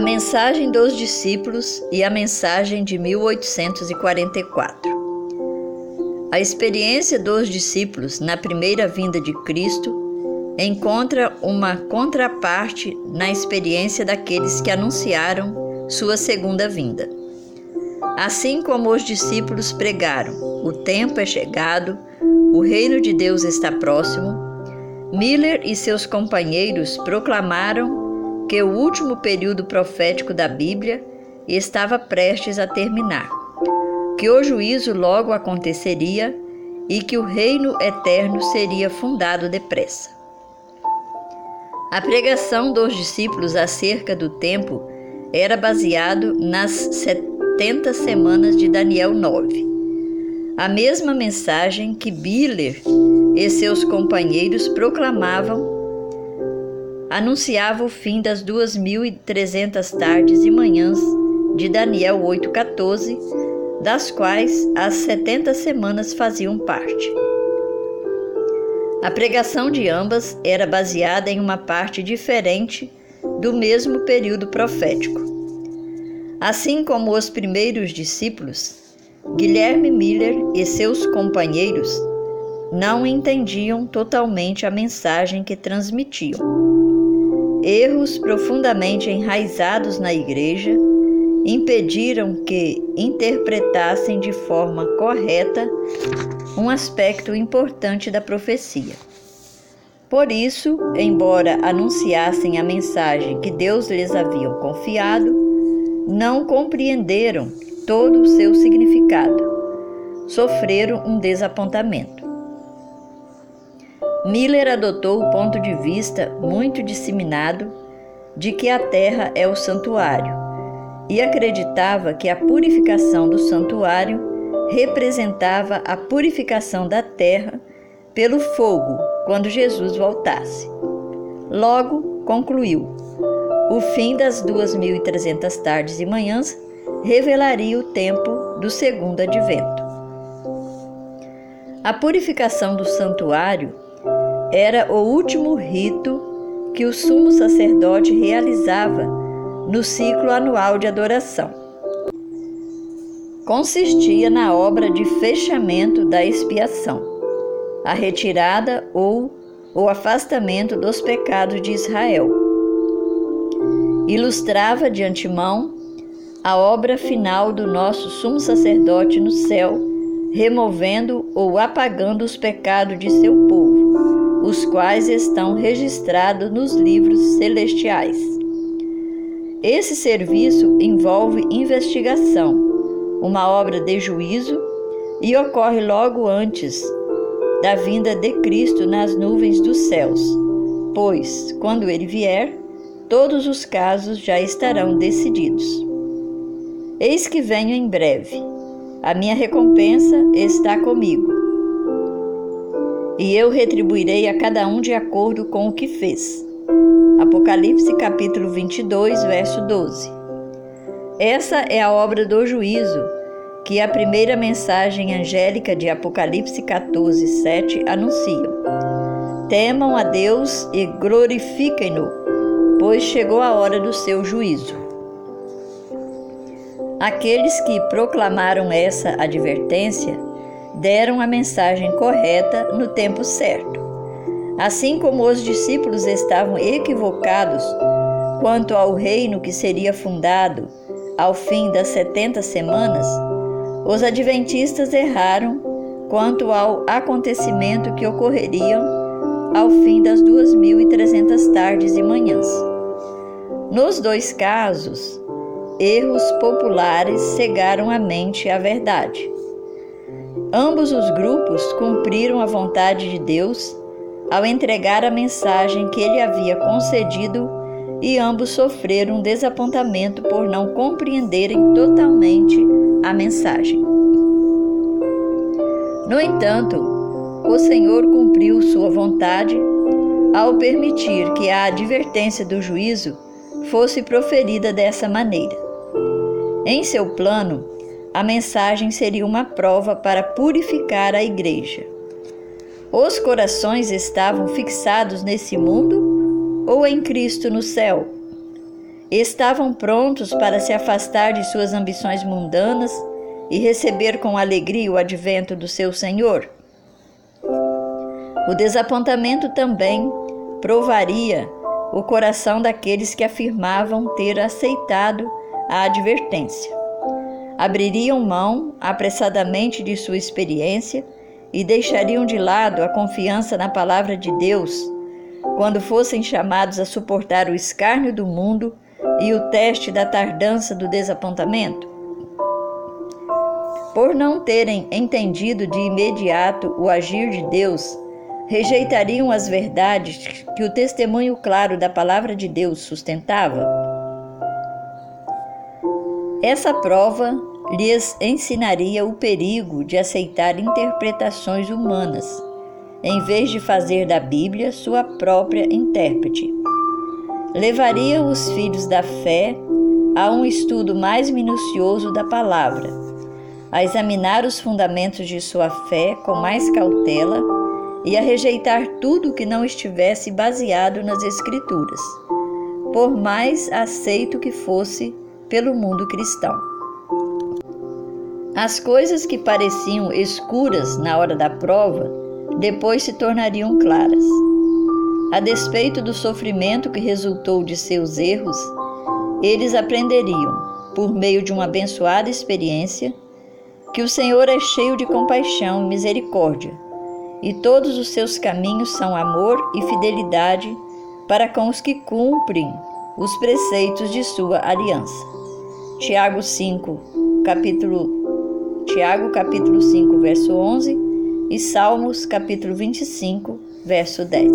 A 0.00 0.02
mensagem 0.02 0.70
dos 0.70 0.96
discípulos 0.96 1.82
e 1.92 2.02
a 2.02 2.08
mensagem 2.08 2.82
de 2.82 2.96
1844. 2.96 4.90
A 6.32 6.40
experiência 6.40 7.18
dos 7.18 7.50
discípulos 7.50 8.18
na 8.18 8.34
primeira 8.34 8.88
vinda 8.88 9.20
de 9.20 9.34
Cristo 9.44 10.54
encontra 10.58 11.36
uma 11.42 11.76
contraparte 11.76 12.96
na 13.12 13.30
experiência 13.30 14.02
daqueles 14.02 14.62
que 14.62 14.70
anunciaram 14.70 15.86
sua 15.90 16.16
segunda 16.16 16.66
vinda. 16.66 17.06
Assim 18.16 18.62
como 18.62 18.88
os 18.88 19.04
discípulos 19.04 19.70
pregaram: 19.70 20.32
o 20.64 20.72
tempo 20.72 21.20
é 21.20 21.26
chegado, 21.26 21.98
o 22.54 22.62
reino 22.62 23.02
de 23.02 23.12
Deus 23.12 23.44
está 23.44 23.70
próximo, 23.70 24.48
Miller 25.12 25.60
e 25.62 25.76
seus 25.76 26.06
companheiros 26.06 26.96
proclamaram 26.98 27.99
que 28.50 28.60
o 28.64 28.68
último 28.68 29.16
período 29.18 29.64
profético 29.64 30.34
da 30.34 30.48
Bíblia 30.48 31.04
estava 31.46 32.00
prestes 32.00 32.58
a 32.58 32.66
terminar, 32.66 33.30
que 34.18 34.28
o 34.28 34.42
juízo 34.42 34.92
logo 34.92 35.32
aconteceria 35.32 36.36
e 36.88 37.00
que 37.00 37.16
o 37.16 37.22
reino 37.22 37.80
eterno 37.80 38.42
seria 38.42 38.90
fundado 38.90 39.48
depressa. 39.48 40.10
A 41.92 42.00
pregação 42.00 42.72
dos 42.72 42.92
discípulos 42.96 43.54
acerca 43.54 44.16
do 44.16 44.28
tempo 44.28 44.82
era 45.32 45.56
baseado 45.56 46.34
nas 46.34 46.72
70 46.72 47.94
semanas 47.94 48.56
de 48.56 48.68
Daniel 48.68 49.14
9. 49.14 49.64
A 50.56 50.68
mesma 50.68 51.14
mensagem 51.14 51.94
que 51.94 52.10
Biller 52.10 52.82
e 53.36 53.48
seus 53.48 53.84
companheiros 53.84 54.66
proclamavam 54.66 55.79
anunciava 57.10 57.82
o 57.82 57.88
fim 57.88 58.22
das 58.22 58.42
2.300 58.44 59.98
tardes 59.98 60.44
e 60.44 60.50
manhãs 60.50 60.98
de 61.56 61.68
Daniel 61.68 62.20
8,14, 62.20 63.18
das 63.82 64.12
quais 64.12 64.64
as 64.76 64.94
70 64.94 65.52
semanas 65.52 66.14
faziam 66.14 66.56
parte. 66.56 67.12
A 69.02 69.10
pregação 69.10 69.70
de 69.70 69.88
ambas 69.88 70.38
era 70.44 70.66
baseada 70.66 71.30
em 71.30 71.40
uma 71.40 71.58
parte 71.58 72.00
diferente 72.00 72.92
do 73.40 73.52
mesmo 73.52 74.00
período 74.00 74.46
profético. 74.46 75.20
Assim 76.40 76.84
como 76.84 77.10
os 77.10 77.28
primeiros 77.28 77.90
discípulos, 77.90 78.94
Guilherme 79.36 79.90
Miller 79.90 80.36
e 80.54 80.64
seus 80.64 81.04
companheiros 81.06 81.90
não 82.72 83.04
entendiam 83.04 83.84
totalmente 83.84 84.64
a 84.64 84.70
mensagem 84.70 85.42
que 85.42 85.56
transmitiam. 85.56 86.69
Erros 87.62 88.18
profundamente 88.18 89.10
enraizados 89.10 89.98
na 89.98 90.14
igreja 90.14 90.70
impediram 91.44 92.44
que 92.44 92.82
interpretassem 92.96 94.20
de 94.20 94.32
forma 94.32 94.86
correta 94.98 95.70
um 96.56 96.68
aspecto 96.70 97.34
importante 97.34 98.10
da 98.10 98.20
profecia. 98.20 98.94
Por 100.08 100.32
isso, 100.32 100.78
embora 100.96 101.58
anunciassem 101.62 102.58
a 102.58 102.64
mensagem 102.64 103.40
que 103.40 103.50
Deus 103.50 103.88
lhes 103.88 104.14
havia 104.14 104.50
confiado, 104.50 105.32
não 106.08 106.46
compreenderam 106.46 107.48
todo 107.86 108.20
o 108.20 108.26
seu 108.26 108.54
significado. 108.54 109.50
Sofreram 110.26 111.06
um 111.06 111.18
desapontamento. 111.18 112.19
Miller 114.24 114.70
adotou 114.70 115.22
o 115.22 115.30
ponto 115.30 115.58
de 115.60 115.74
vista 115.76 116.28
muito 116.40 116.82
disseminado 116.82 117.72
de 118.36 118.52
que 118.52 118.68
a 118.68 118.78
terra 118.78 119.32
é 119.34 119.48
o 119.48 119.56
santuário 119.56 120.34
e 121.08 121.22
acreditava 121.22 122.12
que 122.12 122.28
a 122.28 122.36
purificação 122.36 123.30
do 123.30 123.38
santuário 123.38 124.20
representava 124.70 125.76
a 125.86 125.96
purificação 125.96 126.86
da 126.86 127.02
terra 127.02 127.58
pelo 128.14 128.38
fogo 128.38 128.98
quando 129.24 129.48
Jesus 129.48 129.96
voltasse. 129.96 130.68
Logo, 131.50 132.22
concluiu: 132.26 132.94
o 133.70 133.80
fim 133.94 134.16
das 134.16 134.44
2.300 134.44 135.62
tardes 135.62 135.98
e 135.98 136.04
manhãs 136.04 136.56
revelaria 137.02 137.78
o 137.78 137.84
tempo 137.84 138.58
do 138.60 138.68
segundo 138.68 139.20
advento. 139.20 139.82
A 141.82 141.94
purificação 141.94 142.76
do 142.76 142.84
santuário 142.84 143.74
era 144.52 144.92
o 144.92 144.96
último 144.96 145.54
rito 145.54 146.20
que 146.74 146.84
o 146.84 146.92
sumo 146.92 147.30
sacerdote 147.30 148.12
realizava 148.18 149.04
no 149.68 149.82
ciclo 149.82 150.30
anual 150.30 150.78
de 150.78 150.86
adoração. 150.86 151.50
Consistia 153.44 154.30
na 154.30 154.54
obra 154.54 154.90
de 154.90 155.04
fechamento 155.20 156.04
da 156.04 156.24
expiação, 156.24 157.02
a 157.84 157.94
retirada 157.94 158.88
ou 158.94 159.30
o 159.74 159.88
afastamento 159.88 160.76
dos 160.76 161.00
pecados 161.00 161.60
de 161.62 161.72
Israel 161.72 162.30
ilustrava 164.08 164.90
de 164.90 165.04
antemão 165.04 165.74
a 166.42 166.56
obra 166.56 166.96
final 166.98 167.52
do 167.52 167.66
nosso 167.66 168.08
sumo 168.10 168.40
sacerdote 168.40 169.20
no 169.20 169.30
céu, 169.30 169.78
removendo 170.32 171.26
ou 171.34 171.58
apagando 171.58 172.24
os 172.24 172.36
pecados 172.36 172.98
de 172.98 173.10
seu 173.10 173.46
povo, 173.46 173.79
os 174.42 174.64
quais 174.66 175.08
estão 175.08 175.54
registrados 175.54 176.50
nos 176.50 176.74
livros 176.74 177.18
celestiais. 177.38 178.18
Esse 179.62 179.94
serviço 179.94 180.78
envolve 180.80 181.44
investigação, 181.50 182.54
uma 183.20 183.48
obra 183.48 183.80
de 183.80 184.00
juízo, 184.00 184.58
e 185.20 185.36
ocorre 185.36 185.80
logo 185.82 186.26
antes 186.26 186.82
da 187.62 187.74
vinda 187.74 188.16
de 188.16 188.32
Cristo 188.40 188.86
nas 188.86 189.14
nuvens 189.14 189.60
dos 189.60 189.76
céus, 189.76 190.22
pois, 190.94 191.52
quando 191.60 191.90
ele 191.90 192.06
vier, 192.06 192.58
todos 193.08 193.46
os 193.46 193.66
casos 193.66 194.18
já 194.18 194.40
estarão 194.40 194.96
decididos. 194.96 195.64
Eis 196.98 197.26
que 197.26 197.42
venho 197.42 197.74
em 197.74 197.86
breve. 197.88 198.36
A 199.02 199.12
minha 199.14 199.34
recompensa 199.34 200.16
está 200.34 200.78
comigo. 200.78 201.39
E 203.20 203.36
eu 203.36 203.50
retribuirei 203.50 204.26
a 204.28 204.38
cada 204.38 204.66
um 204.66 204.80
de 204.80 204.94
acordo 204.94 205.44
com 205.44 205.68
o 205.68 205.72
que 205.72 205.86
fez. 205.86 206.42
Apocalipse 207.20 207.94
capítulo 207.98 208.48
22, 208.48 209.22
verso 209.24 209.60
12. 209.66 210.10
Essa 211.18 211.58
é 211.68 211.82
a 211.82 211.92
obra 211.92 212.26
do 212.26 212.46
juízo 212.46 212.98
que 213.66 213.78
a 213.78 213.86
primeira 213.86 214.38
mensagem 214.38 215.14
angélica 215.14 215.76
de 215.76 215.90
Apocalipse 215.90 216.62
14, 216.62 217.26
7 217.42 217.84
anuncia. 217.86 218.50
Temam 219.50 219.94
a 219.94 220.02
Deus 220.02 220.66
e 220.72 220.86
glorifiquem-no 220.86 222.20
pois 222.80 223.02
chegou 223.02 223.42
a 223.42 223.52
hora 223.52 223.78
do 223.78 223.92
seu 223.92 224.24
juízo. 224.24 224.74
Aqueles 226.98 227.60
que 227.60 227.78
proclamaram 227.90 228.72
essa 228.72 229.10
advertência 229.22 230.29
deram 230.74 231.20
a 231.20 231.26
mensagem 231.26 231.90
correta 231.96 232.72
no 232.72 232.88
tempo 232.88 233.24
certo. 233.24 233.80
Assim 234.58 234.98
como 234.98 235.26
os 235.26 235.42
discípulos 235.42 236.06
estavam 236.06 236.58
equivocados 236.58 237.64
quanto 238.40 238.74
ao 238.74 238.94
reino 238.94 239.40
que 239.40 239.52
seria 239.52 239.92
fundado 239.92 240.68
ao 241.16 241.34
fim 241.34 241.70
das 241.72 241.88
setenta 241.88 242.42
semanas, 242.42 243.06
os 243.84 244.02
adventistas 244.02 244.92
erraram 244.92 245.60
quanto 246.08 246.50
ao 246.52 246.84
acontecimento 246.88 247.94
que 247.94 248.06
ocorreria 248.06 248.80
ao 249.54 249.70
fim 249.70 250.02
das 250.02 250.22
duas 250.22 250.54
mil 250.54 250.80
e 250.80 250.86
trezentas 250.86 251.46
tardes 251.48 251.96
e 251.96 252.02
manhãs. 252.02 252.46
Nos 253.70 254.00
dois 254.00 254.32
casos, 254.32 255.20
erros 255.78 256.22
populares 256.40 257.20
cegaram 257.20 257.90
a 257.90 257.98
mente 257.98 258.48
à 258.48 258.58
verdade. 258.58 259.39
Ambos 260.52 260.90
os 260.90 261.08
grupos 261.10 261.62
cumpriram 261.74 262.40
a 262.40 262.46
vontade 262.46 263.08
de 263.08 263.20
Deus 263.20 263.76
ao 264.30 264.44
entregar 264.44 265.04
a 265.04 265.10
mensagem 265.10 265.88
que 265.90 266.00
ele 266.00 266.20
havia 266.20 266.56
concedido 266.56 267.48
e 268.02 268.18
ambos 268.18 268.50
sofreram 268.50 269.16
um 269.16 269.22
desapontamento 269.22 270.22
por 270.22 270.48
não 270.48 270.74
compreenderem 270.74 271.72
totalmente 271.74 272.58
a 273.04 273.12
mensagem. 273.12 273.80
No 276.08 276.20
entanto, 276.20 276.76
o 277.46 277.56
Senhor 277.56 278.02
cumpriu 278.02 278.60
sua 278.60 278.90
vontade 278.90 279.56
ao 280.34 280.54
permitir 280.54 281.32
que 281.34 281.48
a 281.48 281.64
advertência 281.64 282.44
do 282.44 282.60
juízo 282.60 283.16
fosse 283.70 284.02
proferida 284.02 284.72
dessa 284.72 285.08
maneira. 285.08 285.56
Em 286.66 286.82
seu 286.82 287.10
plano, 287.10 287.64
a 288.12 288.22
mensagem 288.22 288.90
seria 288.90 289.24
uma 289.24 289.44
prova 289.44 289.94
para 289.94 290.22
purificar 290.22 291.14
a 291.14 291.22
igreja. 291.22 291.86
Os 292.92 293.18
corações 293.18 293.90
estavam 293.90 294.48
fixados 294.48 295.22
nesse 295.22 295.56
mundo 295.56 296.64
ou 296.66 296.86
em 296.86 297.00
Cristo 297.00 297.50
no 297.50 297.62
céu? 297.62 298.20
estavam 299.10 299.72
prontos 299.72 300.32
para 300.32 300.60
se 300.60 300.72
afastar 300.72 301.32
de 301.32 301.44
suas 301.50 301.72
ambições 301.72 302.22
mundanas 302.22 302.92
e 303.50 303.58
receber 303.58 304.18
com 304.18 304.38
alegria 304.38 304.92
o 304.92 304.96
advento 304.96 305.56
do 305.56 305.66
seu 305.66 305.92
Senhor. 305.92 306.48
O 308.48 308.54
desapontamento 308.54 309.48
também 309.50 310.10
provaria 310.60 311.48
o 311.92 312.02
coração 312.04 312.62
daqueles 312.62 313.14
que 313.14 313.24
afirmavam 313.24 314.14
ter 314.14 314.38
aceitado 314.38 315.28
a 315.68 315.82
advertência. 315.82 316.79
Abririam 317.60 318.20
mão 318.20 318.74
apressadamente 318.80 319.82
de 319.82 319.94
sua 319.94 320.16
experiência 320.16 321.04
e 321.52 321.62
deixariam 321.62 322.24
de 322.24 322.38
lado 322.38 322.82
a 322.82 322.88
confiança 322.88 323.58
na 323.58 323.68
palavra 323.68 324.16
de 324.16 324.32
Deus 324.38 324.72
quando 325.58 325.78
fossem 325.78 326.22
chamados 326.22 326.80
a 326.80 326.86
suportar 326.86 327.50
o 327.50 327.54
escárnio 327.54 328.14
do 328.14 328.24
mundo 328.24 328.74
e 329.20 329.34
o 329.34 329.50
teste 329.50 329.92
da 329.92 330.06
tardança 330.06 330.74
do 330.74 330.88
desapontamento? 330.88 331.86
Por 333.92 334.14
não 334.14 334.40
terem 334.40 334.88
entendido 334.90 335.66
de 335.66 335.80
imediato 335.80 336.74
o 336.78 336.88
agir 336.88 337.28
de 337.28 337.42
Deus, 337.50 337.94
rejeitariam 338.48 339.30
as 339.30 339.50
verdades 339.50 340.46
que 340.56 340.64
o 340.64 340.72
testemunho 340.72 341.36
claro 341.36 341.76
da 341.76 341.90
palavra 341.90 342.34
de 342.34 342.48
Deus 342.48 342.78
sustentava? 342.78 343.68
Essa 346.42 346.72
prova 346.72 347.49
lhes 347.70 348.16
ensinaria 348.20 349.04
o 349.04 349.12
perigo 349.12 349.84
de 349.84 349.96
aceitar 349.96 350.58
interpretações 350.58 351.70
humanas, 351.70 352.26
em 353.02 353.22
vez 353.24 353.50
de 353.50 353.60
fazer 353.60 354.06
da 354.06 354.18
Bíblia 354.18 354.72
sua 354.72 355.04
própria 355.04 355.66
intérprete. 355.72 356.52
Levaria 357.54 358.22
os 358.22 358.50
filhos 358.52 358.86
da 358.86 359.02
fé 359.02 359.56
a 360.16 360.30
um 360.32 360.44
estudo 360.44 360.94
mais 360.94 361.30
minucioso 361.30 362.12
da 362.12 362.24
palavra, 362.24 362.90
a 363.70 363.84
examinar 363.84 364.44
os 364.44 364.58
fundamentos 364.58 365.28
de 365.28 365.40
sua 365.40 365.70
fé 365.70 366.16
com 366.24 366.34
mais 366.34 366.68
cautela 366.70 367.40
e 368.04 368.16
a 368.16 368.20
rejeitar 368.20 368.86
tudo 369.00 369.32
que 369.32 369.46
não 369.46 369.64
estivesse 369.64 370.30
baseado 370.30 371.02
nas 371.04 371.22
Escrituras, 371.22 372.00
por 372.92 373.10
mais 373.10 373.70
aceito 373.70 374.40
que 374.40 374.50
fosse 374.50 375.14
pelo 375.48 375.74
mundo 375.74 376.06
cristão. 376.08 376.69
As 378.54 378.80
coisas 378.80 379.24
que 379.24 379.38
pareciam 379.38 380.12
escuras 380.12 380.98
na 380.98 381.16
hora 381.16 381.36
da 381.36 381.48
prova 381.48 382.10
depois 382.58 383.04
se 383.04 383.12
tornariam 383.12 383.78
claras. 383.78 384.24
A 385.32 385.38
despeito 385.38 386.02
do 386.02 386.12
sofrimento 386.12 386.90
que 386.90 386.98
resultou 386.98 387.62
de 387.62 387.76
seus 387.76 388.18
erros, 388.18 388.56
eles 389.40 389.72
aprenderiam, 389.72 390.52
por 390.96 391.14
meio 391.14 391.42
de 391.42 391.52
uma 391.52 391.64
abençoada 391.64 392.28
experiência, 392.28 393.14
que 393.94 394.02
o 394.02 394.08
Senhor 394.08 394.48
é 394.48 394.58
cheio 394.58 394.96
de 394.96 395.06
compaixão 395.06 395.84
e 395.84 395.88
misericórdia, 395.88 396.72
e 397.42 397.54
todos 397.54 397.96
os 397.96 398.08
seus 398.08 398.36
caminhos 398.36 398.90
são 398.96 399.14
amor 399.14 399.70
e 399.76 399.82
fidelidade 399.82 400.76
para 401.28 401.48
com 401.48 401.68
os 401.68 401.80
que 401.80 401.94
cumprem 402.00 402.68
os 403.16 403.34
preceitos 403.38 404.10
de 404.10 404.24
sua 404.24 404.60
aliança. 404.68 405.14
Tiago 406.00 406.42
5, 406.42 407.42
capítulo 407.44 408.19
Tiago 408.92 409.30
capítulo 409.30 409.80
5, 409.80 410.18
verso 410.18 410.52
11 410.52 410.98
e 411.48 411.58
Salmos 411.60 412.26
capítulo 412.26 412.74
25, 412.74 413.56
verso 413.84 414.24
10. 414.24 414.50